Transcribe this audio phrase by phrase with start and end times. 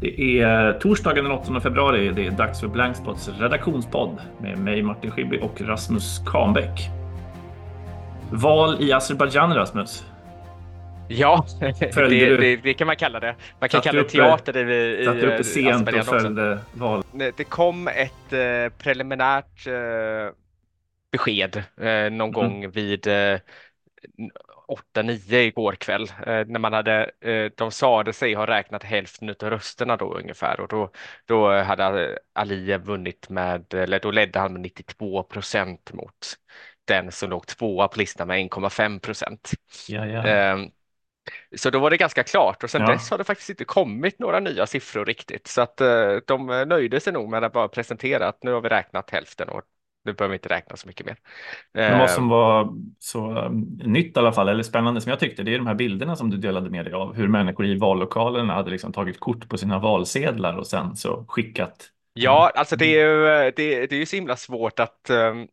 [0.00, 2.12] Det är torsdagen den 8 februari.
[2.16, 6.90] Det är dags för Blankspots redaktionspodd med mig Martin Schibbye och Rasmus Kahnbäck.
[8.30, 10.04] Val i Azerbajdzjan, Rasmus.
[11.08, 13.34] Ja, det, det, det, kan man kalla det.
[13.58, 17.02] Man kan kalla det teater i, i Satt du uppe sent och följde val?
[17.12, 20.34] Det kom ett eh, preliminärt eh,
[21.12, 22.32] besked eh, någon mm.
[22.32, 23.38] gång vid eh,
[24.70, 29.50] 8-9 igår kväll eh, när man hade, eh, de sade sig ha räknat hälften av
[29.50, 30.90] rösterna då ungefär och då,
[31.24, 36.36] då hade Aliyev vunnit med, eller då ledde han med 92 procent mot
[36.84, 39.50] den som låg tvåa på listan med 1,5 procent.
[39.88, 40.26] Ja, ja.
[40.26, 40.70] Ehm,
[41.56, 42.92] så då var det ganska klart och sen ja.
[42.92, 47.00] dess har det faktiskt inte kommit några nya siffror riktigt så att eh, de nöjde
[47.00, 49.62] sig nog med att bara presentera att nu har vi räknat hälften och
[50.04, 51.16] nu behöver inte räkna så mycket mer.
[51.72, 55.42] Men vad som var så um, nytt i alla fall, eller spännande som jag tyckte,
[55.42, 58.54] det är de här bilderna som du delade med dig av, hur människor i vallokalerna
[58.54, 61.88] hade liksom tagit kort på sina valsedlar och sen så skickat.
[62.12, 65.48] Ja, alltså det är ju, det, det är ju så himla svårt att um,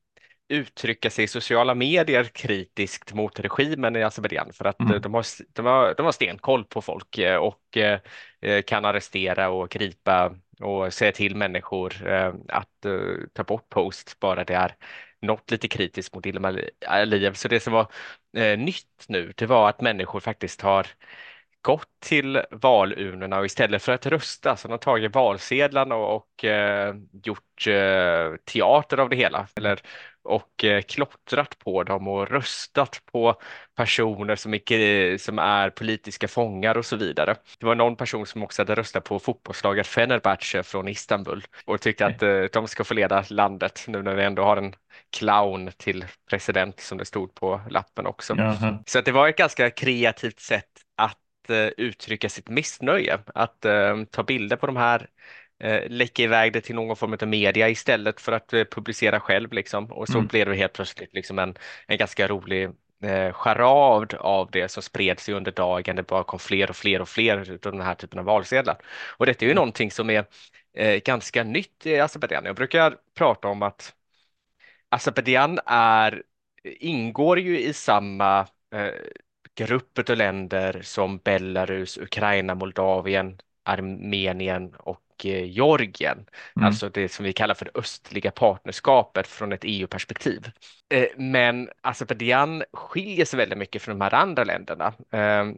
[0.49, 5.01] uttrycka sig i sociala medier kritiskt mot regimen i Azerbajdzjan för att mm.
[5.01, 9.69] de, har, de, har, de har stenkoll på folk eh, och eh, kan arrestera och
[9.69, 14.75] gripa och säga till människor eh, att eh, ta bort post bara det är
[15.21, 17.33] något lite kritiskt mot Ilham Aliyev.
[17.33, 17.91] Så det som var
[18.37, 20.87] eh, nytt nu, det var att människor faktiskt har
[21.61, 26.45] gått till valurnorna och istället för att rösta så har de tagit valsedlarna och, och
[26.45, 29.47] eh, gjort eh, teater av det hela.
[29.55, 29.81] Eller
[30.27, 33.41] och eh, klottrat på dem och röstat på
[33.75, 37.35] personer som är, som är politiska fångar och så vidare.
[37.59, 42.05] Det var någon person som också hade röstat på fotbollslaget Fenerbahce från Istanbul och tyckte
[42.05, 44.73] att eh, de ska få leda landet nu när vi ändå har en
[45.17, 48.35] clown till president som det stod på lappen också.
[48.37, 48.79] Jaha.
[48.85, 51.17] Så att det var ett ganska kreativt sätt att
[51.49, 53.65] eh, uttrycka sitt missnöje, att
[54.11, 55.09] ta bilder på de här
[55.59, 59.53] eh, läcka iväg det till någon form av media istället för att eh, publicera själv
[59.53, 59.91] liksom.
[59.91, 60.27] Och så mm.
[60.27, 61.57] blev det helt plötsligt liksom en,
[61.87, 62.69] en ganska rolig
[63.03, 65.95] eh, charad av det som spred sig under dagen.
[65.95, 68.77] Det bara kom fler och fler och fler av den här typen av valsedlar.
[69.17, 70.25] Och detta är ju någonting som är
[70.73, 72.45] eh, ganska nytt i Azerbajdzjan.
[72.45, 73.93] Jag brukar prata om att
[74.89, 76.23] Azerbajdzjan är,
[76.63, 78.91] ingår ju i samma eh,
[79.57, 86.17] grupp av länder som Belarus, Ukraina, Moldavien, Armenien och och eh, Georgien,
[86.55, 86.67] mm.
[86.67, 90.51] alltså det som vi kallar för det östliga partnerskapet från ett EU-perspektiv.
[90.89, 94.93] Eh, men Azerbajdzjan skiljer sig väldigt mycket från de här andra länderna.
[95.11, 95.55] Ehm,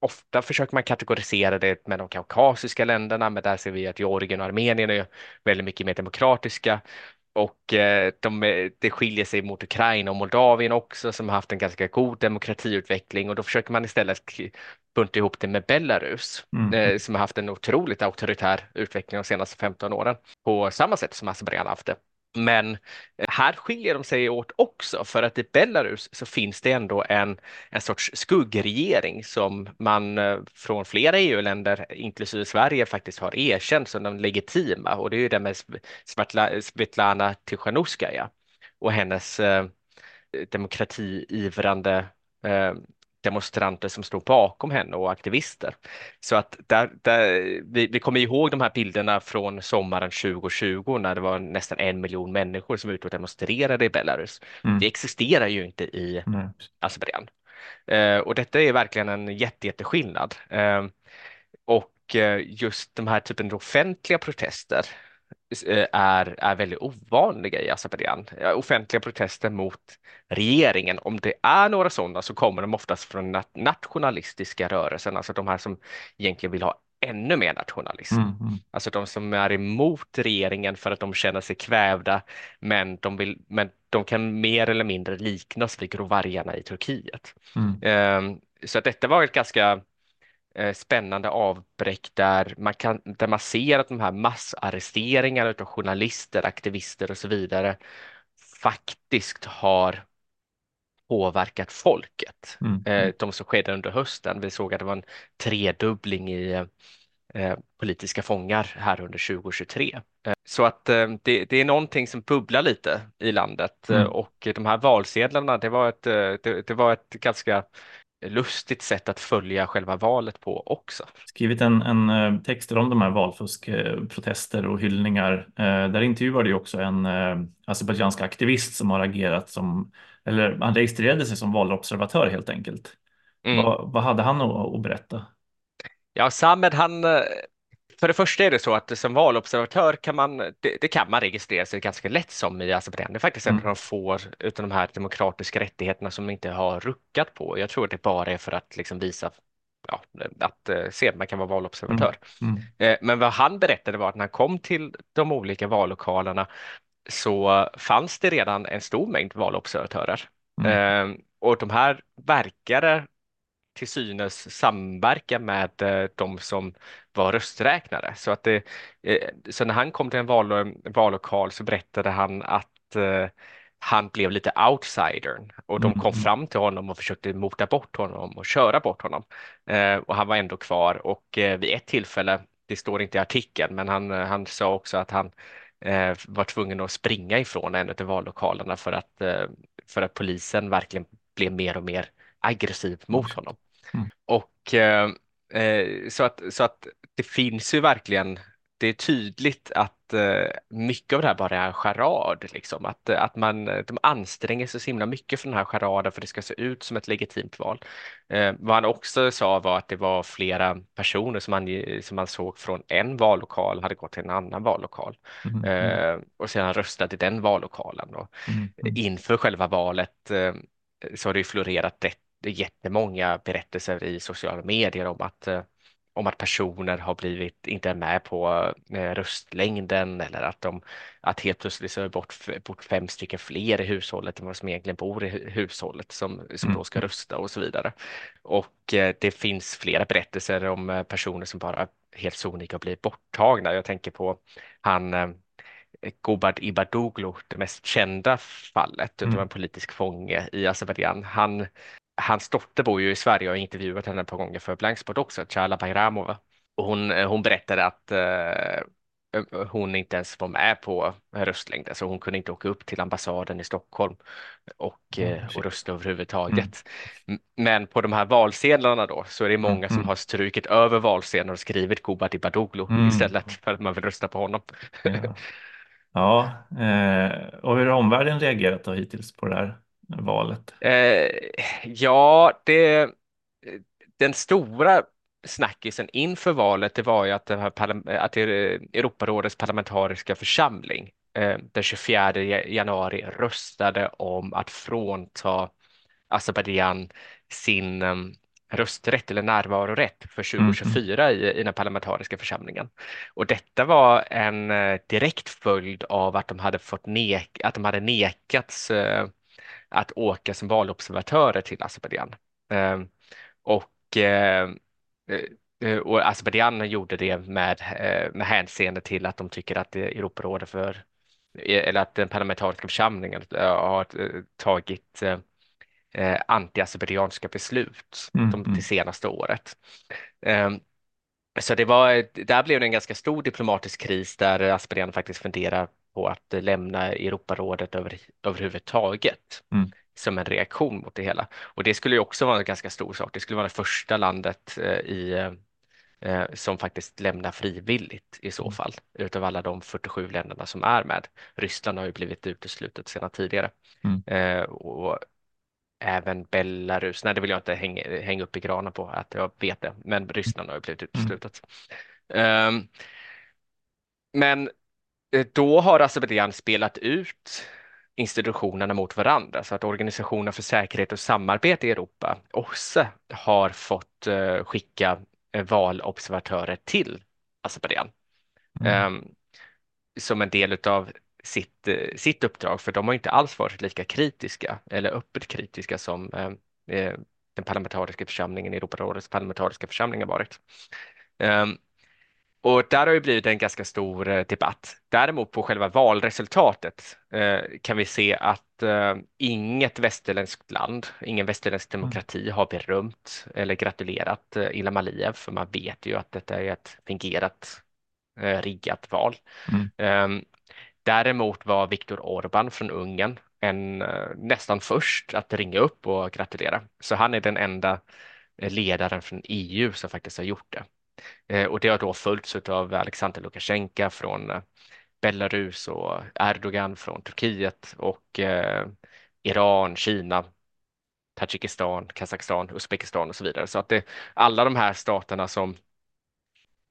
[0.00, 4.40] ofta försöker man kategorisera det med de kaukasiska länderna, men där ser vi att Georgien
[4.40, 5.06] och Armenien är
[5.44, 6.80] väldigt mycket mer demokratiska
[7.32, 8.40] och eh, de,
[8.78, 13.28] det skiljer sig mot Ukraina och Moldavien också som har haft en ganska god demokratiutveckling
[13.28, 14.22] och då försöker man istället
[14.94, 16.74] bunta ihop det med Belarus mm.
[16.74, 21.14] Eh, som har haft en otroligt auktoritär utveckling de senaste 15 åren på samma sätt
[21.14, 21.96] som Azerbajdzjan haft det.
[22.34, 22.74] Men
[23.16, 27.04] eh, här skiljer de sig åt också för att i Belarus så finns det ändå
[27.08, 33.88] en, en sorts skuggregering som man eh, från flera EU-länder, inklusive Sverige, faktiskt har erkänt
[33.88, 34.94] som de legitima.
[34.94, 35.56] Och det är ju det med
[36.62, 38.30] Svetlana Tichanovskaja
[38.78, 39.64] och hennes eh,
[40.32, 42.06] eh demokratiivrande
[42.44, 42.74] eh,
[43.20, 45.74] demonstranter som står bakom henne och aktivister.
[46.20, 51.14] Så att där, där, vi, vi kommer ihåg de här bilderna från sommaren 2020 när
[51.14, 54.40] det var nästan en miljon människor som var ute och demonstrerade i Belarus.
[54.64, 54.78] Mm.
[54.78, 56.48] Det existerar ju inte i mm.
[56.80, 57.28] Azerbajdzjan.
[57.86, 60.34] Eh, och detta är verkligen en jätte, jätteskillnad.
[60.48, 60.86] Eh,
[61.64, 64.86] och eh, just de här typen av offentliga protester
[65.92, 68.26] är, är väldigt ovanliga i Azerbajdzjan.
[68.54, 69.80] Offentliga protester mot
[70.28, 70.98] regeringen.
[71.02, 75.58] Om det är några sådana så kommer de oftast från nationalistiska rörelsen, alltså de här
[75.58, 75.78] som
[76.18, 78.14] egentligen vill ha ännu mer nationalism.
[78.14, 78.54] Mm, mm.
[78.70, 82.22] Alltså de som är emot regeringen för att de känner sig kvävda,
[82.60, 87.34] men de, vill, men de kan mer eller mindre liknas vid grovargarna i Turkiet.
[87.56, 88.24] Mm.
[88.24, 89.80] Um, så att detta var ett ganska Eh,
[90.74, 97.10] spännande avbräck där man, kan, där man ser att de här massarresteringarna av journalister, aktivister
[97.10, 97.76] och så vidare
[98.62, 100.04] faktiskt har
[101.08, 102.58] påverkat folket.
[102.60, 102.82] Mm.
[102.86, 103.12] Eh, mm.
[103.18, 104.40] De som skedde under hösten.
[104.40, 105.02] Vi såg att det var en
[105.36, 106.66] tredubbling i
[107.34, 110.00] eh, politiska fångar här under 2023.
[110.44, 114.06] Så att det, det, är någonting som bubblar lite i landet mm.
[114.06, 117.64] och de här valsedlarna, det var ett, det, det var ett ganska
[118.20, 121.04] lustigt sätt att följa själva valet på också.
[121.24, 125.48] Skrivit en, en eh, text om de här valfuskprotester och hyllningar.
[125.56, 127.36] Eh, där intervjuade ju också en eh,
[127.66, 129.92] azerbajdzjansk aktivist som har agerat som,
[130.24, 132.96] eller han registrerade sig som valobservatör helt enkelt.
[133.44, 133.64] Mm.
[133.64, 135.26] Vad, vad hade han att, att berätta?
[136.12, 137.04] Ja, Samed han
[138.00, 141.20] för det första är det så att som valobservatör kan man, det, det kan man
[141.20, 143.12] registrera sig ganska lätt som i Azerbajdzjan.
[143.12, 143.70] Det är faktiskt en av Mm.
[143.74, 147.58] de få utav de här demokratiska rättigheterna som inte har ruckat på.
[147.58, 149.30] Jag tror att det bara är för att liksom visa
[149.88, 150.02] ja,
[150.40, 152.16] att eh, se att man kan vara valobservatör.
[152.42, 152.56] Mm.
[152.56, 152.62] Mm.
[152.78, 156.46] Eh, Men vad han berättade var att när han kom till de olika vallokalerna
[157.08, 160.28] så fanns det redan en stor mängd valobservatörer.
[160.62, 161.12] Mm.
[161.12, 163.06] Eh, Och de här verkade
[163.72, 166.74] till synes samverka med eh, de som
[167.12, 168.14] var rösträknare.
[168.16, 168.64] Så, att det,
[169.02, 173.26] eh, så när han kom till en val, vallokal så berättade han att eh,
[173.78, 176.14] han blev lite outsidern och de kom Mm.
[176.14, 179.24] fram till honom och försökte mota bort honom och köra bort honom.
[179.66, 183.20] Eh, och han var ändå kvar och eh, vid ett tillfälle, det står inte i
[183.20, 185.30] artikeln, men han, eh, han sa också att han
[185.80, 189.44] eh, var tvungen att springa ifrån en av vallokalerna för att, eh,
[189.88, 191.06] för att polisen verkligen
[191.36, 192.10] blev mer och mer
[192.40, 193.56] aggressiv mot honom.
[193.94, 194.10] Mm.
[194.24, 195.10] Och eh,
[195.54, 198.38] eh, så att, så att det finns ju verkligen,
[198.78, 202.86] det är tydligt att eh, mycket av det här bara är en charad, liksom.
[202.86, 206.26] Att, att man, de anstränger sig så himla mycket för den här charaden för det
[206.26, 207.80] ska se ut som ett legitimt val.
[208.28, 211.66] Eh, vad han också sa var att det var flera personer som man,
[212.02, 215.64] som man såg från en vallokal hade gått till en annan vallokal Mm.
[215.64, 218.14] eh, och sedan röstat i den vallokalen.
[218.14, 218.68] Och Mm.
[218.82, 218.92] Mm.
[218.96, 220.54] inför själva valet eh,
[221.14, 225.62] så har det ju florerat rätt, jättemånga berättelser i sociala medier om att, eh,
[226.12, 228.48] om att personer har blivit, inte är med på
[228.90, 230.82] eh, röstlängden eller att de
[231.20, 232.34] att helt plötsligt så är det bort,
[232.64, 236.42] bort fem stycken fler i hushållet än vad som egentligen bor i hu- hushållet som,
[236.56, 236.78] som Mm.
[236.78, 237.92] då ska rösta och så vidare.
[238.42, 243.74] Och eh, det finns flera berättelser om personer som bara helt sonika blivit borttagna.
[243.74, 244.38] Jag tänker på
[244.80, 245.14] han
[246.22, 248.36] Gobard Ibadoglu, det mest kända
[248.74, 249.34] fallet Mm.
[249.34, 251.24] av en politisk fånge i Azerbajdzjan.
[251.24, 251.66] Han,
[252.20, 255.46] hans dotter bor ju i Sverige och har intervjuat henne par gånger för Blankspot också,
[255.48, 256.38] Charla Bayramova.
[256.76, 258.82] Och hon, hon berättade att eh,
[259.68, 263.60] hon inte ens var med på röstlängden, så hon kunde inte åka upp till ambassaden
[263.60, 264.16] i Stockholm
[264.76, 266.88] och, Mm, eh, och rösta överhuvudtaget.
[267.28, 270.08] M- Men på de här valsedlarna då så är det många som Mm.
[270.08, 273.00] har strukit över valsedlarna och skrivit Gobard Ibadoglu Mm.
[273.04, 274.60] istället för att man vill rösta på honom.
[275.08, 275.36] Ja,
[276.14, 276.52] ja.
[276.80, 279.78] Eh, och hur har omvärlden reagerat då hittills på det här
[280.18, 280.74] valet?
[280.80, 281.30] Eh,
[281.84, 283.10] ja, det,
[284.18, 285.02] den stora
[285.46, 291.82] snackisen inför valet det var ju att, det att det- Europarådets parlamentariska församling eh, den
[291.82, 292.32] 24
[292.68, 295.70] januari röstade om att frånta
[296.28, 297.08] Azerbajdzjan
[297.52, 298.14] sin eh,
[298.72, 302.88] rösträtt eller närvarorätt för Mm, 2024 i, i den parlamentariska församlingen.
[303.34, 307.84] Och detta var en eh, direkt följd av att de hade fått nek att de
[307.84, 309.28] hade nekats eh,
[309.90, 312.34] att åka som valobservatörer till Azerbajdzjan.
[312.70, 313.00] Eh,
[313.62, 314.70] och, eh,
[315.84, 320.18] eh, och Azerbajdzjan gjorde det med, eh, med hänseende till att de tycker att det
[320.18, 321.04] Europarådet för
[321.58, 324.06] eller att den parlamentariska församlingen har
[324.56, 325.22] tagit
[326.12, 328.74] eh, anti-azerbajdzjanska beslut Mm, de, mm.
[328.74, 329.76] det senaste året.
[330.46, 330.70] Eh,
[331.60, 335.88] så det var, där blev det en ganska stor diplomatisk kris där Azerbajdzjan faktiskt funderar
[336.20, 339.90] på att lämna Europarådet över, överhuvudtaget Mm.
[340.14, 341.46] som en reaktion mot det hela.
[341.54, 343.30] Och det skulle ju också vara en ganska stor sak.
[343.32, 345.50] Det skulle vara det första landet eh, i,
[346.20, 348.72] eh, som faktiskt lämnar frivilligt i så Mm.
[348.72, 351.28] fall, utav alla de 47 länderna som är med.
[351.54, 353.70] Ryssland har ju blivit uteslutet sedan tidigare.
[354.04, 354.22] Mm.
[354.26, 355.18] Eh, och
[355.98, 359.50] även Belarus, nej det vill jag inte hänga, hänga upp i granen på att jag
[359.58, 361.62] vet det, men Ryssland har ju blivit uteslutet.
[362.34, 362.88] Ehm,
[364.32, 364.72] men eh,
[365.52, 367.62] då har Azerbajdzjan spelat ut
[368.16, 374.26] institutionerna mot varandra så att Organisationen för säkerhet och samarbete i Europa, OSSE, har fått
[374.26, 375.20] eh, skicka
[375.52, 377.24] eh, valobservatörer till
[377.62, 378.10] Azerbajdzjan
[378.80, 378.92] Mm.
[378.92, 379.34] ehm,
[380.20, 381.12] som en del av
[381.44, 385.98] sitt, eh, sitt uppdrag, för de har inte alls varit lika kritiska eller öppet kritiska
[385.98, 386.50] som eh,
[386.98, 387.18] eh,
[387.54, 390.60] den parlamentariska församlingen, Europarådets parlamentariska församling har varit.
[392.62, 394.96] Och där har ju blivit en ganska stor eh, debatt.
[395.08, 401.90] Däremot på själva valresultatet eh, kan vi se att eh, inget västerländskt land, ingen västerländsk
[401.90, 406.72] demokrati har berömt eller gratulerat eh, Ilham Aliyev, för man vet ju att detta är
[406.72, 407.82] ett fingerat,
[408.40, 409.36] eh, riggat val.
[409.68, 409.90] Mm.
[409.96, 410.44] Ehm,
[411.02, 416.82] Däremot var Viktor Orbán från Ungern en, eh, nästan först att ringa upp och gratulera.
[417.00, 418.00] Så han är den enda
[418.56, 420.84] eh, ledaren från EU som faktiskt har gjort det.
[421.48, 424.62] Eh, och det har då följts av Alexander Lukasjenko från eh,
[425.20, 428.88] Belarus och Erdogan från Turkiet och eh,
[429.42, 430.44] Iran, Kina,
[431.34, 433.66] Tadzjikistan, Kazakstan, Uzbekistan och så vidare.
[433.66, 435.76] Så att det, alla de här staterna som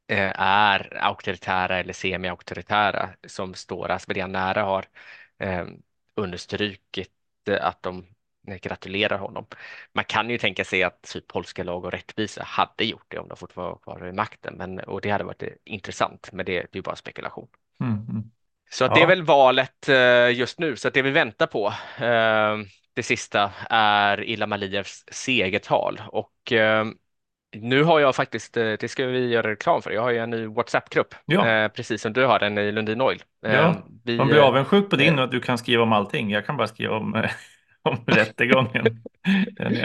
[0.08, 4.86] är auktoritära eller semi-auktoritära som står Aspedian nära har
[6.16, 7.12] understrukit
[7.62, 8.06] att de
[8.62, 9.46] gratulerar honom.
[9.94, 13.28] Man kan ju tänka sig att typ polska lag och rättvisa hade gjort det om
[13.28, 16.58] de fått vara kvar vid makten, men, och det hade varit intressant, men det, det
[16.58, 17.48] är ju bara spekulation.
[17.82, 18.24] Mm, mm.
[18.72, 21.68] Så att det är väl valet eh, just nu, så att det vi väntar på
[22.06, 22.58] eh,
[22.94, 26.86] det sista är Ilham Aliyevs segertal och eh,
[27.56, 30.46] nu har jag faktiskt, det ska vi göra reklam för, jag har ju en ny
[30.46, 31.70] WhatsApp-grupp, ja.
[31.76, 33.24] precis som du har den i Lundin Oil.
[33.42, 36.32] Ja, vi, man blir avundsjuk på din och att du kan skriva om allting.
[36.32, 37.28] Jag kan bara skriva om
[37.90, 38.86] om rättegången.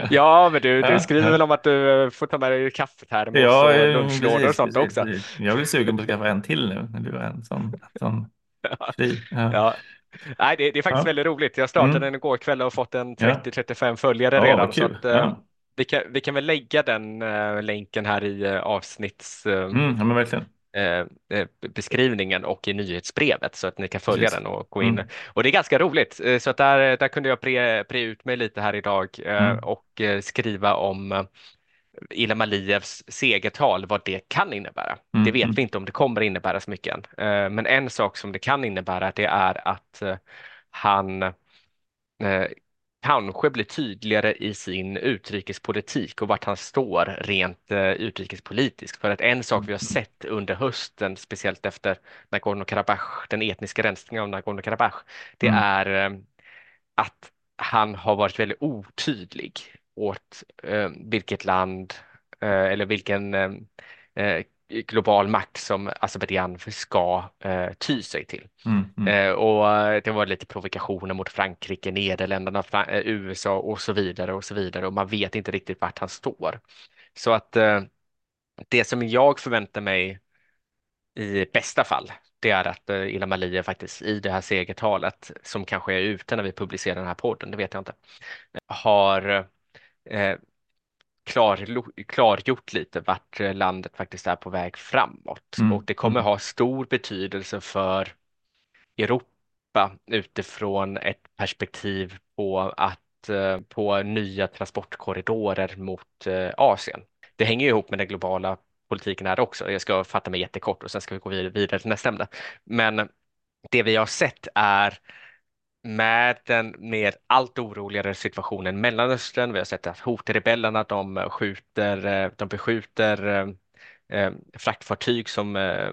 [0.09, 3.69] ja, men du, du skriver väl om att du får ta med dig kaffetermos ja,
[3.69, 5.05] och lunchlådor och sånt också.
[5.39, 8.27] Jag blir sugen på att skaffa en till nu när du har en sån, sån
[8.97, 9.21] fri.
[9.31, 9.53] Ja.
[9.53, 9.73] ja.
[10.39, 11.57] Nej, det, det, är faktiskt väldigt roligt.
[11.57, 12.01] Jag startade mm.
[12.01, 14.71] den igår kväll och fått en 30-35 följare redan.
[14.73, 15.33] Så att, uh,
[15.75, 19.45] vi, kan, vi kan väl lägga den uh, länken här i uh, avsnitts...
[19.45, 20.45] mm, ja, men verkligen.
[20.75, 24.37] Eh, eh, beskrivningen och i nyhetsbrevet så att ni kan följa Precis.
[24.37, 24.89] den och gå in.
[24.89, 25.07] Mm.
[25.27, 28.25] Och det är ganska roligt eh, så att där, där kunde jag pre, pre ut
[28.25, 29.59] mig lite här idag mm.
[29.59, 31.27] och skriva om
[32.09, 34.97] Ilham Aliyevs segertal, vad det kan innebära.
[35.13, 35.25] Mm.
[35.25, 35.55] Det vet mm.
[35.55, 37.55] vi inte om det kommer innebära så mycket än.
[37.55, 40.03] Men en sak som det kan innebära det är att
[40.69, 41.23] han
[43.05, 49.01] kanske blir tydligare i sin utrikespolitik och vart han står rent eh, utrikespolitiskt.
[49.01, 50.05] För att en sak vi har mm.
[50.05, 51.97] sett under hösten, speciellt efter
[52.31, 55.03] Nagorno-Karabach, den etniska rensningen av Nagorno-Karabach,
[55.37, 55.59] det mm.
[55.59, 56.17] är eh,
[56.95, 59.59] att han har varit väldigt otydlig
[59.95, 61.93] åt eh, vilket land
[62.41, 63.51] eh, eller vilken eh,
[64.15, 68.47] eh, global makt som Azerbajdzjan ska eh, ty sig till.
[68.65, 69.07] Mm, mm.
[69.07, 73.93] Eh, och eh, det var lite provokationer mot Frankrike, Nederländerna, Fra eh, USA och så
[73.93, 76.59] vidare och så vidare och man vet inte riktigt vart han står.
[77.17, 77.81] Så att eh,
[78.69, 80.19] det som jag förväntar mig
[81.15, 85.65] i bästa fall, det är att eh, Ilham Aliyev faktiskt i det här segertalet, som
[85.65, 87.93] kanske är ute när vi publicerar den här podden, det vet jag inte,
[88.67, 89.47] har
[90.09, 90.37] eh,
[91.25, 91.65] klar,
[92.07, 95.73] klargjort lite vart landet faktiskt är på väg framåt mm.
[95.73, 96.29] och det kommer mm.
[96.29, 98.13] ha stor betydelse för
[98.97, 107.01] Europa utifrån ett perspektiv på att eh, på nya transportkorridorer mot eh, Asien.
[107.35, 108.57] Det hänger ihop med den globala
[108.89, 109.71] politiken här också.
[109.71, 112.27] Jag ska fatta mig jättekort och sen ska vi gå vidare till nästa ämne.
[112.63, 113.09] Men
[113.71, 114.99] det vi har sett är
[115.85, 119.53] med den mer allt oroligare situationen i Mellanöstern.
[119.53, 123.47] Vi har sett att hotrebellerna de skjuter, eh, de beskjuter eh,
[124.19, 125.91] eh, fraktfartyg som, eh,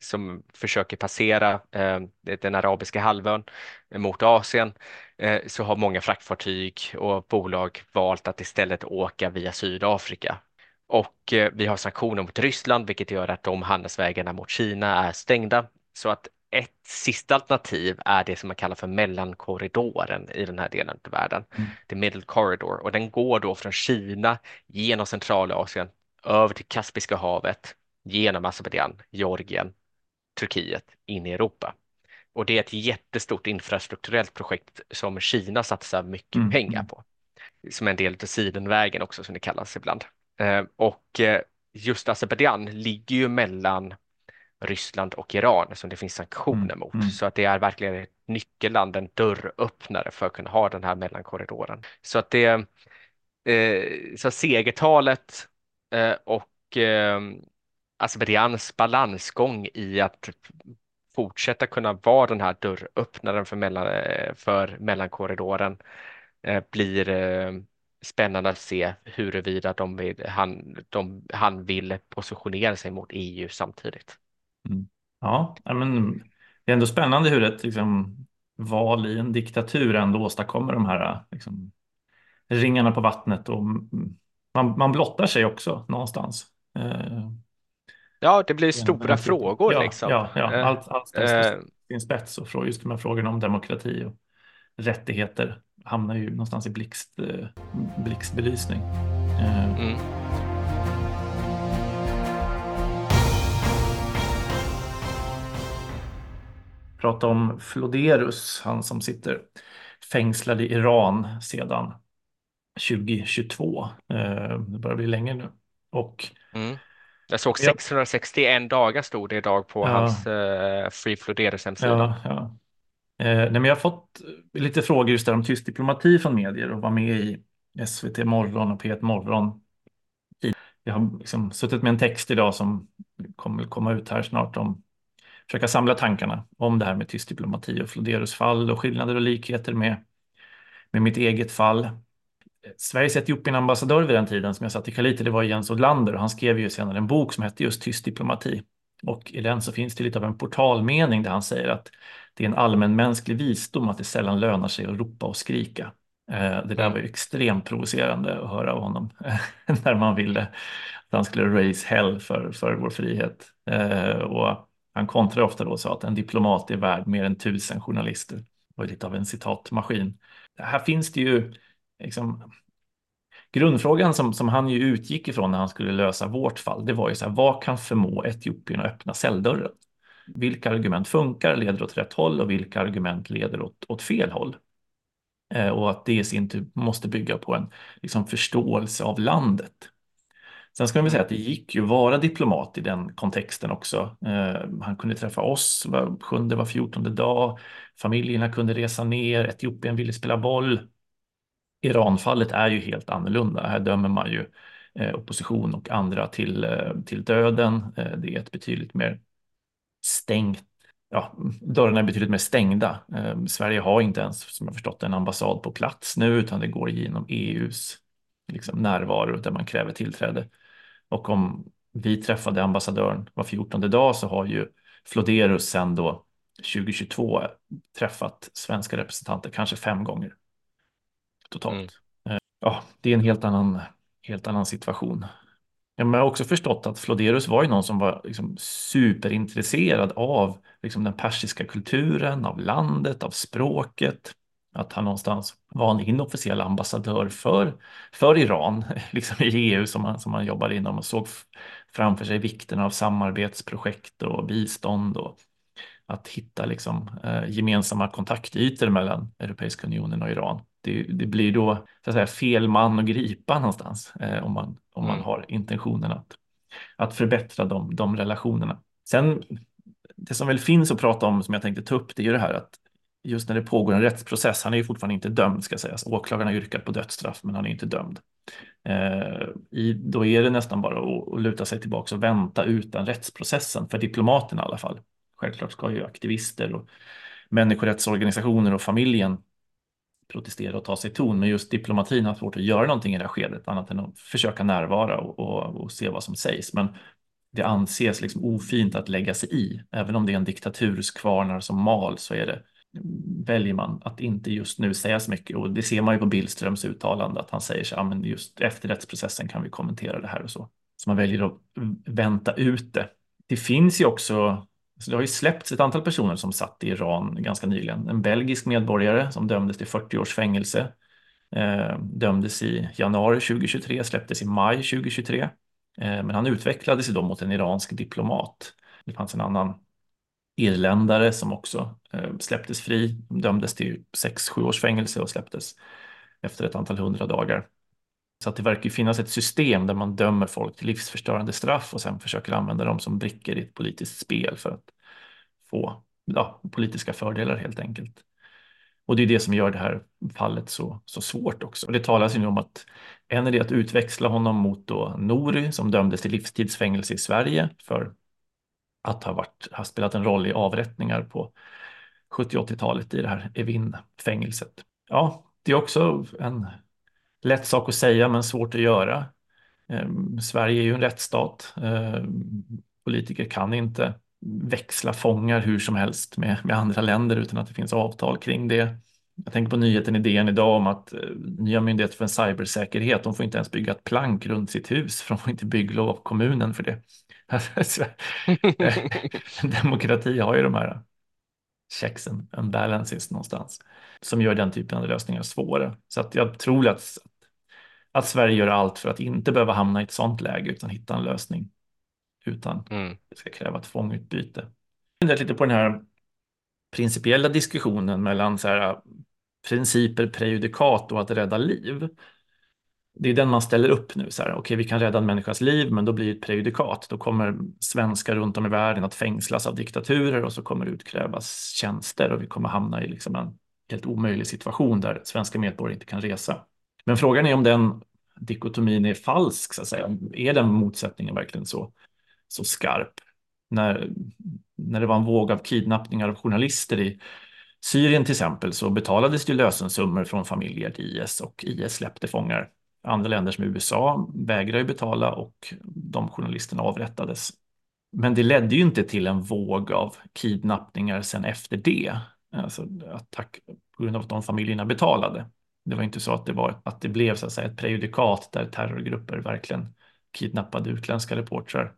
[0.00, 3.44] som försöker passera eh, den arabiska halvön
[3.94, 4.72] mot Asien.
[5.18, 10.38] Eh, så har många fraktfartyg och bolag valt att istället åka via Sydafrika.
[10.86, 15.12] Och eh, vi har sanktioner mot Ryssland, vilket gör att de handelsvägarna mot Kina är
[15.12, 15.68] stängda.
[15.92, 20.68] Så att ett sista alternativ är det som man kallar för mellankorridoren i den här
[20.68, 21.70] delen av världen, mm.
[21.88, 25.88] the middle corridor och den går då från Kina genom Centralasien
[26.24, 29.74] över till Kaspiska havet, genom Azerbajdzjan, Georgien,
[30.40, 31.74] Turkiet in i Europa.
[32.32, 36.50] Och det är ett jättestort infrastrukturellt projekt som Kina satsar mycket mm.
[36.50, 36.86] pengar mm.
[36.86, 37.04] på.
[37.70, 40.04] Som en del av Sidenvägen också som det kallas ibland.
[40.40, 41.40] Eh, och eh,
[41.72, 43.94] just Azerbajdzjan ligger ju mellan
[44.62, 46.78] Ryssland och Iran som det finns sanktioner mm.
[46.78, 46.94] mot.
[46.94, 47.08] Mm.
[47.10, 50.94] Så att det är verkligen ett nyckelland, en dörröppnare för att kunna ha den här
[50.94, 51.82] mellankorridoren.
[52.02, 52.66] Så att det
[53.44, 55.48] eh, så segertalet
[55.94, 57.20] eh, och eh,
[57.96, 60.30] Azerbajdzjans balansgång i att
[61.14, 65.78] fortsätta kunna vara den här dörröppnaren för, mellan, eh, för mellankorridoren
[66.42, 67.52] eh, blir eh,
[68.02, 74.18] spännande att se huruvida de vill, han, de, han vill positionera sig mot EU samtidigt.
[74.68, 74.86] Mm.
[75.20, 76.18] Ja, men
[76.64, 78.16] det är ändå spännande hur ett liksom,
[78.56, 81.72] val i en diktatur ändå åstadkommer de här liksom,
[82.48, 83.62] ringarna på vattnet och
[84.54, 86.46] man, man blottar sig också någonstans.
[86.78, 87.30] Eh,
[88.20, 90.10] ja, det blir stora frågor ja, liksom.
[90.10, 90.54] Ja, ja.
[90.54, 94.16] Eh, allt, allt ställs äh, sin spets och just de här frågorna om demokrati och
[94.76, 97.18] rättigheter hamnar ju någonstans i blixt,
[98.04, 98.80] blixtbelysning.
[99.38, 100.51] Mm.
[107.02, 109.40] Prata om Floderus, han som sitter
[110.12, 111.94] fängslad i Iran sedan
[112.88, 113.84] 2022.
[114.08, 115.48] Eh, det börjar bli länge nu.
[115.90, 116.76] Och mm.
[117.28, 119.88] Jag såg 661 dagar stod det idag på ja.
[119.88, 121.92] hans uh, Free Floderus hemsida.
[121.98, 122.56] Ja, ja.
[123.26, 124.20] Eh, nej, men jag har fått
[124.52, 127.42] lite frågor just där om tyst diplomati från medier och var med i
[127.86, 129.60] SVT Morgon och P1 Morgon.
[130.84, 132.88] Jag har liksom suttit med en text idag som
[133.36, 134.82] kommer komma ut här snart om
[135.50, 139.20] försöka samla tankarna om det här med tyst diplomati och Floderus fall och skillnader och
[139.20, 140.04] likheter med,
[140.92, 141.88] med mitt eget fall.
[142.76, 146.20] Sveriges Etiopien-ambassadör vid den tiden som jag satt i Kalite, det var Jens Odlander och
[146.20, 148.62] han skrev ju senare en bok som hette just Tyst diplomati.
[149.06, 151.90] Och i den så finns det lite av en portalmening där han säger att
[152.34, 155.92] det är en allmänmänsklig visdom att det sällan lönar sig att ropa och skrika.
[156.30, 156.92] Eh, det där mm.
[156.92, 159.10] var ju extremt provocerande att höra av honom
[159.84, 163.46] när man ville att han skulle raise hell för, för vår frihet.
[163.70, 167.36] Eh, och han kontrade ofta då och sa att en diplomat är värd mer än
[167.36, 168.36] tusen journalister.
[168.36, 168.44] Det
[168.74, 170.18] var lite av en citatmaskin.
[170.58, 171.54] Här finns det ju
[171.98, 172.52] liksom,
[173.52, 177.08] grundfrågan som, som han ju utgick ifrån när han skulle lösa vårt fall, det var
[177.08, 179.72] ju så här, vad kan förmå Etiopien att öppna celldörren?
[180.26, 184.56] Vilka argument funkar, leder åt rätt håll och vilka argument leder åt, åt fel håll?
[185.54, 187.70] Eh, och att det i sin tur måste bygga på en
[188.02, 189.91] liksom, förståelse av landet.
[190.78, 194.16] Sen ska man väl säga att det gick ju vara diplomat i den kontexten också.
[194.26, 197.58] Eh, han kunde träffa oss var sjunde, var fjortonde dag.
[198.00, 199.44] Familjerna kunde resa ner.
[199.44, 200.88] Etiopien ville spela boll.
[201.80, 203.66] Iranfallet är ju helt annorlunda.
[203.66, 204.46] Här dömer man ju
[204.94, 207.74] eh, opposition och andra till, eh, till döden.
[207.96, 209.20] Eh, det är ett betydligt mer
[210.06, 210.64] stängt
[211.14, 213.00] Ja, dörrarna är betydligt mer stängda.
[213.16, 216.66] Eh, Sverige har inte ens, som jag förstått en ambassad på plats nu, utan det
[216.68, 217.98] går genom EUs
[218.48, 220.48] liksom, närvaro där man kräver tillträde.
[221.08, 224.68] Och om vi träffade ambassadören var fjortonde dag så har ju
[225.04, 226.24] Floderus sen då
[226.74, 227.42] 2022
[227.98, 230.34] träffat svenska representanter kanske fem gånger
[231.52, 231.74] totalt.
[232.24, 232.36] Mm.
[232.36, 233.80] Eh, ja, det är en helt annan,
[234.22, 235.26] helt annan situation.
[235.96, 241.04] Jag har också förstått att Floderus var ju någon som var liksom superintresserad av liksom
[241.04, 244.32] den persiska kulturen, av landet, av språket.
[244.74, 247.74] Att han någonstans var en inofficiell ambassadör för,
[248.12, 251.28] för Iran, liksom i EU som han, som han jobbade inom och såg
[251.94, 255.36] framför sig vikten av samarbetsprojekt och bistånd och
[256.06, 261.86] att hitta liksom, eh, gemensamma kontaktytor mellan Europeiska unionen och Iran det, det, blir då
[262.04, 265.24] så att säga, fel man att gripa någonstans eh, om man, om man mm.
[265.24, 266.34] har intentionen att,
[266.96, 268.78] att förbättra de, de relationerna.
[269.08, 269.42] Sen
[270.16, 272.32] det som väl finns att prata om som jag tänkte ta upp det är ju
[272.32, 272.70] det här att
[273.24, 276.48] just när det pågår en rättsprocess, han är ju fortfarande inte dömd ska sägas, åklagaren
[276.48, 278.18] har yrkat på dödsstraff men han är inte dömd.
[278.84, 283.06] Eh, i, då är det nästan bara att, att luta sig tillbaka och vänta utan
[283.06, 285.00] rättsprocessen, för diplomaterna i alla fall.
[285.36, 286.88] Självklart ska ju aktivister och
[287.48, 289.38] människorättsorganisationer och familjen
[290.28, 291.38] protestera och ta sig ton.
[291.38, 294.18] Men just diplomatin har svårt att göra någonting i det här skedet annat än att
[294.18, 296.74] försöka närvara och, och, och se vad som sägs.
[296.74, 296.88] Men
[297.50, 299.82] det anses liksom ofint att lägga sig i.
[299.90, 302.62] Även om det är en diktaturskvarnar som mal så är det
[303.46, 306.26] väljer man att inte just nu säga så mycket och det ser man ju på
[306.26, 310.28] Billströms uttalande att han säger så ja, men just efter rättsprocessen kan vi kommentera det
[310.28, 310.68] här och så.
[310.96, 311.58] Så man väljer att
[312.06, 313.08] vänta ut det.
[313.46, 314.66] Det finns ju också
[315.02, 318.08] så det har ju släppts ett antal personer som satt i Iran ganska nyligen.
[318.08, 320.92] En belgisk medborgare som dömdes till 40 års fängelse.
[321.56, 325.40] Eh, dömdes i januari 2023, släpptes i maj 2023.
[325.40, 325.48] Eh,
[325.98, 328.74] men han utvecklades ju då mot en iransk diplomat.
[329.04, 329.74] Det fanns en annan
[330.56, 333.08] irländare som också eh, släpptes fri.
[333.28, 335.74] Dömdes till 6-7 års fängelse och släpptes
[336.42, 337.68] efter ett antal hundra dagar.
[338.42, 342.00] Så att det verkar finnas ett system där man dömer folk till livsförstörande straff och
[342.00, 344.84] sen försöker använda dem som brickor i ett politiskt spel för att
[345.70, 348.24] få ja, politiska fördelar helt enkelt.
[349.06, 350.02] Och det är det som gör det här
[350.34, 351.86] fallet så, så svårt också.
[351.86, 352.86] Och det talas ju nu om att
[353.28, 358.14] en idé att utväxla honom mot då Nori som dömdes till livstidsfängelse i Sverige för
[359.02, 361.52] att ha, varit, ha spelat en roll i avrättningar på
[362.30, 364.72] 70-80-talet i det här Evin-fängelset.
[365.08, 366.66] Ja, det är också en
[367.42, 369.24] lätt sak att säga men svårt att göra.
[369.88, 371.74] Ehm, Sverige är ju en rättsstat.
[371.76, 372.64] Ehm,
[373.04, 374.14] politiker kan inte
[374.46, 378.68] växla fångar hur som helst med, med andra länder utan att det finns avtal kring
[378.68, 378.96] det.
[379.44, 381.20] Jag tänker på nyheten i DN idag om att eh,
[381.58, 385.22] nya myndigheter för en cybersäkerhet, de får inte ens bygga ett plank runt sitt hus
[385.22, 387.02] för de får inte bygglov av kommunen för det.
[389.82, 391.02] Demokrati har ju de här
[392.00, 393.80] checks and balances någonstans
[394.20, 395.96] som gör den typen av lösningar svåra.
[396.08, 397.18] Så att jag tror att
[398.12, 401.16] att Sverige gör allt för att inte behöva hamna i ett sådant läge utan hitta
[401.16, 401.70] en lösning
[402.44, 403.16] utan mm.
[403.28, 404.66] det ska kräva ett fångutbyte.
[405.18, 406.04] Jag har lite på den här
[406.90, 409.00] principiella diskussionen mellan så här,
[409.68, 412.08] principer, prejudikat och att rädda liv.
[413.14, 414.30] Det är den man ställer upp nu.
[414.30, 417.06] Så här, okej, vi kan rädda en människas liv, men då blir det ett prejudikat.
[417.10, 420.90] Då kommer svenskar runt om i världen att fängslas av diktaturer och så kommer det
[420.90, 423.58] utkrävas tjänster och vi kommer hamna i liksom en
[423.90, 426.64] helt omöjlig situation där svenska medborgare inte kan resa.
[427.04, 428.02] Men frågan är om den
[428.40, 430.16] dikotomin är falsk, så att säga.
[430.32, 431.92] Är den motsättningen verkligen så,
[432.48, 433.12] så skarp.
[433.70, 434.10] När,
[434.76, 437.20] när det var en våg av kidnappningar av journalister i
[437.84, 442.70] Syrien till exempel så betalades det lösensummor från familjer till IS och IS släppte fångar.
[443.02, 447.50] Andra länder som USA vägrade betala och de journalisterna avrättades.
[448.12, 452.16] Men det ledde ju inte till en våg av kidnappningar sen efter det.
[452.52, 453.58] Alltså attack
[453.96, 455.50] på grund av att de familjerna betalade.
[455.84, 458.48] Det var inte så att det, var, att det blev så att säga, ett prejudikat
[458.52, 459.94] där terrorgrupper verkligen
[460.32, 461.94] kidnappade utländska reportrar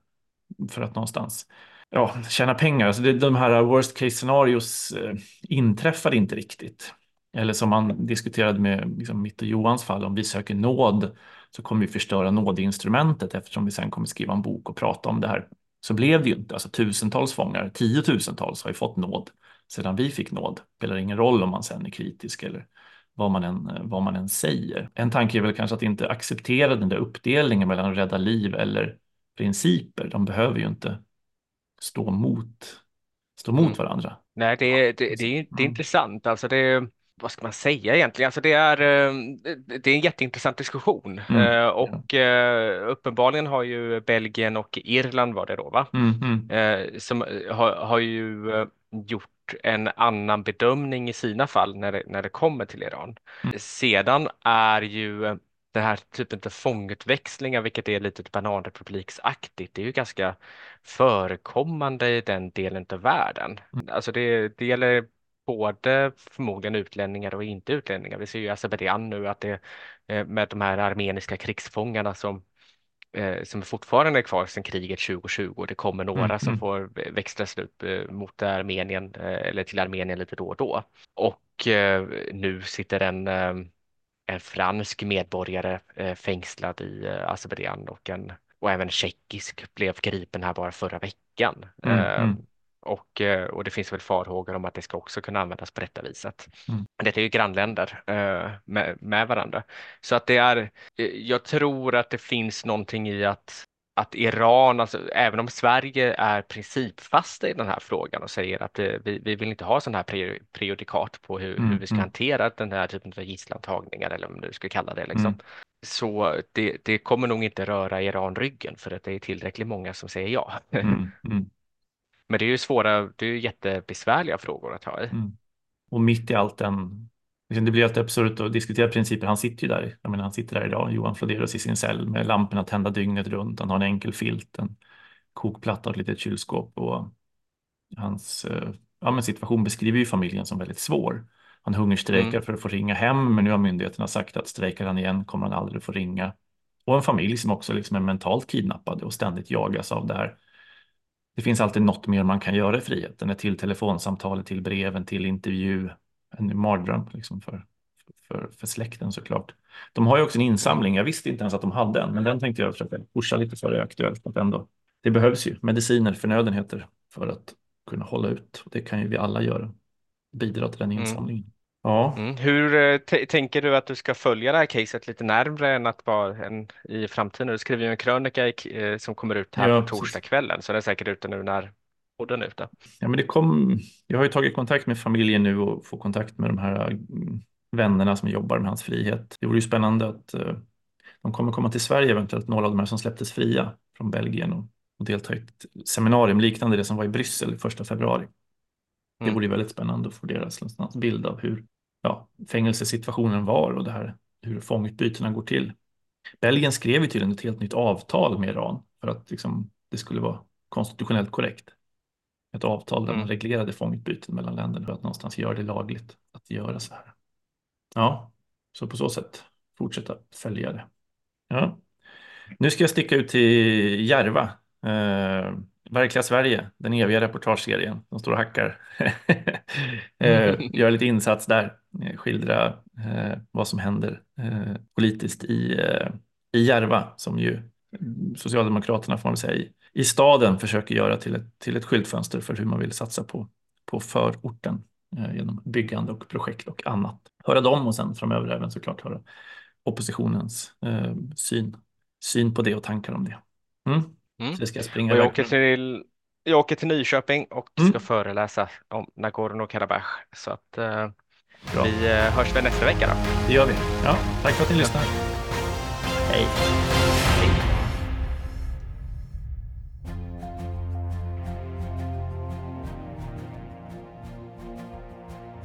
[0.71, 1.47] för att någonstans
[1.91, 2.87] ja, tjäna pengar.
[2.87, 6.95] Alltså det, de här worst case scenarios eh, inträffade inte riktigt.
[7.35, 11.17] Eller som man diskuterade med liksom, mitt och Johans fall, om vi söker nåd
[11.51, 15.21] så kommer vi förstöra nådinstrumentet eftersom vi sen kommer skriva en bok och prata om
[15.21, 15.49] det här.
[15.81, 16.55] Så blev det ju inte.
[16.55, 19.31] Alltså tusentals fångar, tiotusentals har ju fått nåd
[19.73, 20.57] sedan vi fick nåd.
[20.57, 22.67] Det spelar ingen roll om man sen är kritisk eller
[23.15, 24.91] vad man, än, vad man än säger.
[24.95, 28.55] En tanke är väl kanske att inte acceptera den där uppdelningen mellan att rädda liv
[28.55, 28.97] eller
[29.37, 30.09] principer.
[30.09, 30.99] De behöver ju inte
[31.81, 32.81] stå mot,
[33.41, 33.77] stå mot mm.
[33.77, 34.17] varandra.
[34.35, 35.71] Nej, det är, det, det är, det är mm.
[35.71, 36.27] intressant.
[36.27, 36.89] Alltså det,
[37.21, 38.27] vad ska man säga egentligen?
[38.27, 39.15] Alltså det, är, eh,
[39.67, 41.43] det är en jätteintressant diskussion mm.
[41.43, 42.15] Eh, och.
[42.15, 45.87] Eh, uppenbarligen har ju Belgien och Irland var det då, va?
[45.93, 47.01] Mm, mm.
[47.01, 48.47] Som har, har ju
[48.91, 53.17] gjort en annan bedömning i sina fall när det, när det kommer till Iran.
[53.45, 53.55] Mm.
[53.59, 55.39] Sedan är ju
[55.73, 60.37] den här typen av fångutväxlingar, vilket är lite bananrepubliksaktigt, det är ju ganska
[60.83, 63.61] förekommande i den delen av världen.
[63.73, 63.89] Mm.
[63.93, 65.07] Alltså det, det gäller
[65.47, 68.19] både förmodligen utlänningar och inte utlänningar.
[68.19, 69.61] Vi ser ju i Azerbajdzjan nu att det
[70.07, 72.45] eh, med de här armeniska krigsfångarna som
[73.13, 75.65] eh, som fortfarande är kvar sedan kriget 2020.
[75.69, 76.59] Det kommer några mm, som mm.
[76.59, 80.83] får växlas upp eh, mot Armenien eller till Armenien lite då och då.
[81.15, 81.41] Och
[82.33, 83.29] nu sitter en
[84.27, 85.81] en fransk medborgare
[86.17, 91.67] fängslad i Azerbajdzjan och en och även tjeckisk blev gripen här bara förra veckan.
[91.83, 92.47] Mm, mm.
[92.85, 95.81] Och, eh, och det finns väl farhågor om att det ska också kunna användas på
[95.81, 96.49] detta viset.
[96.69, 96.87] Mm.
[97.05, 99.63] Det är ju grannländer eh, med, med varandra.
[100.01, 100.57] Så att det är,
[100.97, 103.67] eh, jag tror att det finns någonting i att
[103.97, 108.79] att Iran, alltså, även om Sverige är principfasta i den här frågan och säger att
[108.79, 112.03] vi, vi vill inte ha sådana här prejudikat på hur, mm, hur vi ska mm.
[112.03, 115.07] hantera den här typen av gisslantagningar eller vad du ska kalla det.
[115.07, 115.27] Liksom.
[115.27, 115.39] Mm.
[115.85, 119.95] Så det, det, kommer nog inte röra Iran ryggen för att det är tillräckligt många
[119.95, 120.53] som säger ja.
[120.71, 121.51] Mm, mm.
[122.29, 125.07] Men det är ju svåra, det är ju jättebesvärliga frågor att ha i.
[125.07, 125.37] Mm.
[125.91, 127.11] Och mitt i allt den,
[127.49, 129.27] liksom, det blir alltid absurt att diskutera principer.
[129.27, 132.09] Han sitter ju där, jag menar han sitter där idag, Johan Floderus i sin cell
[132.09, 133.61] med lamporna tända dygnet runt.
[133.61, 134.77] Han har en enkel filt, en
[135.33, 137.09] kokplatta och ett litet kylskåp och
[137.97, 141.27] hans eh, ja, men situation beskriver ju familjen som väldigt svår.
[141.63, 142.43] Han hungerstrejkar mm.
[142.43, 145.47] för att få ringa hem, men nu har myndigheterna sagt att strejkar han igen kommer
[145.47, 146.33] han aldrig få ringa.
[146.85, 150.37] Och en familj som också liksom är mentalt kidnappade och ständigt jagas av det här
[151.35, 153.37] det finns alltid något mer man kan göra i friheten.
[153.37, 155.91] Till telefonsamtalet, till breven, till intervju.
[156.39, 157.67] En mardröm liksom för,
[158.29, 159.55] för, för släkten såklart.
[159.93, 160.95] De har ju också en insamling.
[160.95, 163.57] Jag visste inte ens att de hade en, men den tänkte jag försöka pusha lite
[163.57, 164.27] för det är aktuellt.
[164.27, 164.69] Att ändå,
[165.03, 167.55] det behövs ju mediciner, förnödenheter för att
[167.87, 168.63] kunna hålla ut.
[168.65, 169.75] Och det kan ju vi alla göra.
[170.33, 171.03] Bidra till den mm.
[171.03, 171.43] insamlingen.
[171.43, 171.53] Mm.
[171.85, 172.15] Ja.
[172.17, 172.37] Mm.
[172.37, 176.07] Hur eh, tänker du att du ska följa det här caset lite närmre än att
[176.07, 177.47] vara en, i framtiden?
[177.47, 180.73] Du skriver ju en krönika i, eh, som kommer ut här ja, på torsdagskvällen så
[180.73, 181.73] den är säkert ute nu när
[182.19, 182.69] podden är ute.
[183.01, 186.39] Ja, men det kom, jag har ju tagit kontakt med familjen nu och får kontakt
[186.39, 189.37] med de här mm, vännerna som jobbar med hans frihet.
[189.41, 190.55] Det vore ju spännande att uh,
[191.23, 194.53] de kommer komma till Sverige eventuellt, några av de här som släpptes fria från Belgien
[194.53, 194.65] och,
[194.99, 198.27] och delta i ett seminarium liknande det som var i Bryssel första februari.
[199.19, 199.35] Det mm.
[199.35, 200.61] vore väldigt spännande att få deras
[200.95, 201.65] bild av hur
[202.05, 205.73] ja, fängelsesituationen var och det här, hur fångutbytena går till.
[206.41, 210.21] Belgien skrev ju till ett helt nytt avtal med Iran för att liksom, det skulle
[210.21, 211.69] vara konstitutionellt korrekt.
[212.57, 213.29] Ett avtal där man mm.
[213.29, 217.15] reglerade fångutbyten mellan länderna för att någonstans göra det lagligt att göra så här.
[217.95, 218.33] Ja,
[218.73, 219.45] så på så sätt
[219.79, 220.85] fortsätta följa det.
[221.49, 221.79] Ja.
[222.59, 224.43] Nu ska jag sticka ut till Järva.
[224.87, 225.59] Eh,
[225.91, 228.81] Verkliga Sverige, den eviga reportageserien som står och hackar.
[230.19, 231.77] Eh, gör lite insats där,
[232.17, 232.67] skildra
[233.05, 234.23] eh, vad som händer
[234.95, 235.81] politiskt i,
[236.53, 237.63] i Järva som ju
[238.37, 242.57] Socialdemokraterna får man säga i, i staden försöker göra till ett, till ett skyltfönster för
[242.57, 243.49] hur man vill satsa på,
[243.85, 244.83] på förorten
[245.35, 247.21] genom byggande och projekt och annat.
[247.45, 249.21] Höra dem och sen framöver även såklart höra
[249.85, 251.77] oppositionens eh, syn,
[252.25, 253.39] syn på det och tankar om det.
[253.89, 254.03] Mm.
[254.41, 254.57] Mm.
[254.57, 256.05] Så ska jag springa och jag, åker till,
[256.43, 257.91] jag åker till Nyköping och mm.
[257.91, 260.27] ska föreläsa om Nagorno-Karabach.
[260.37, 261.11] Så att eh,
[261.85, 263.15] vi eh, hörs väl nästa vecka då.
[263.47, 263.73] Det gör vi.
[264.05, 265.03] Ja, tack för att ni lyssnar.
[266.31, 266.47] Hej.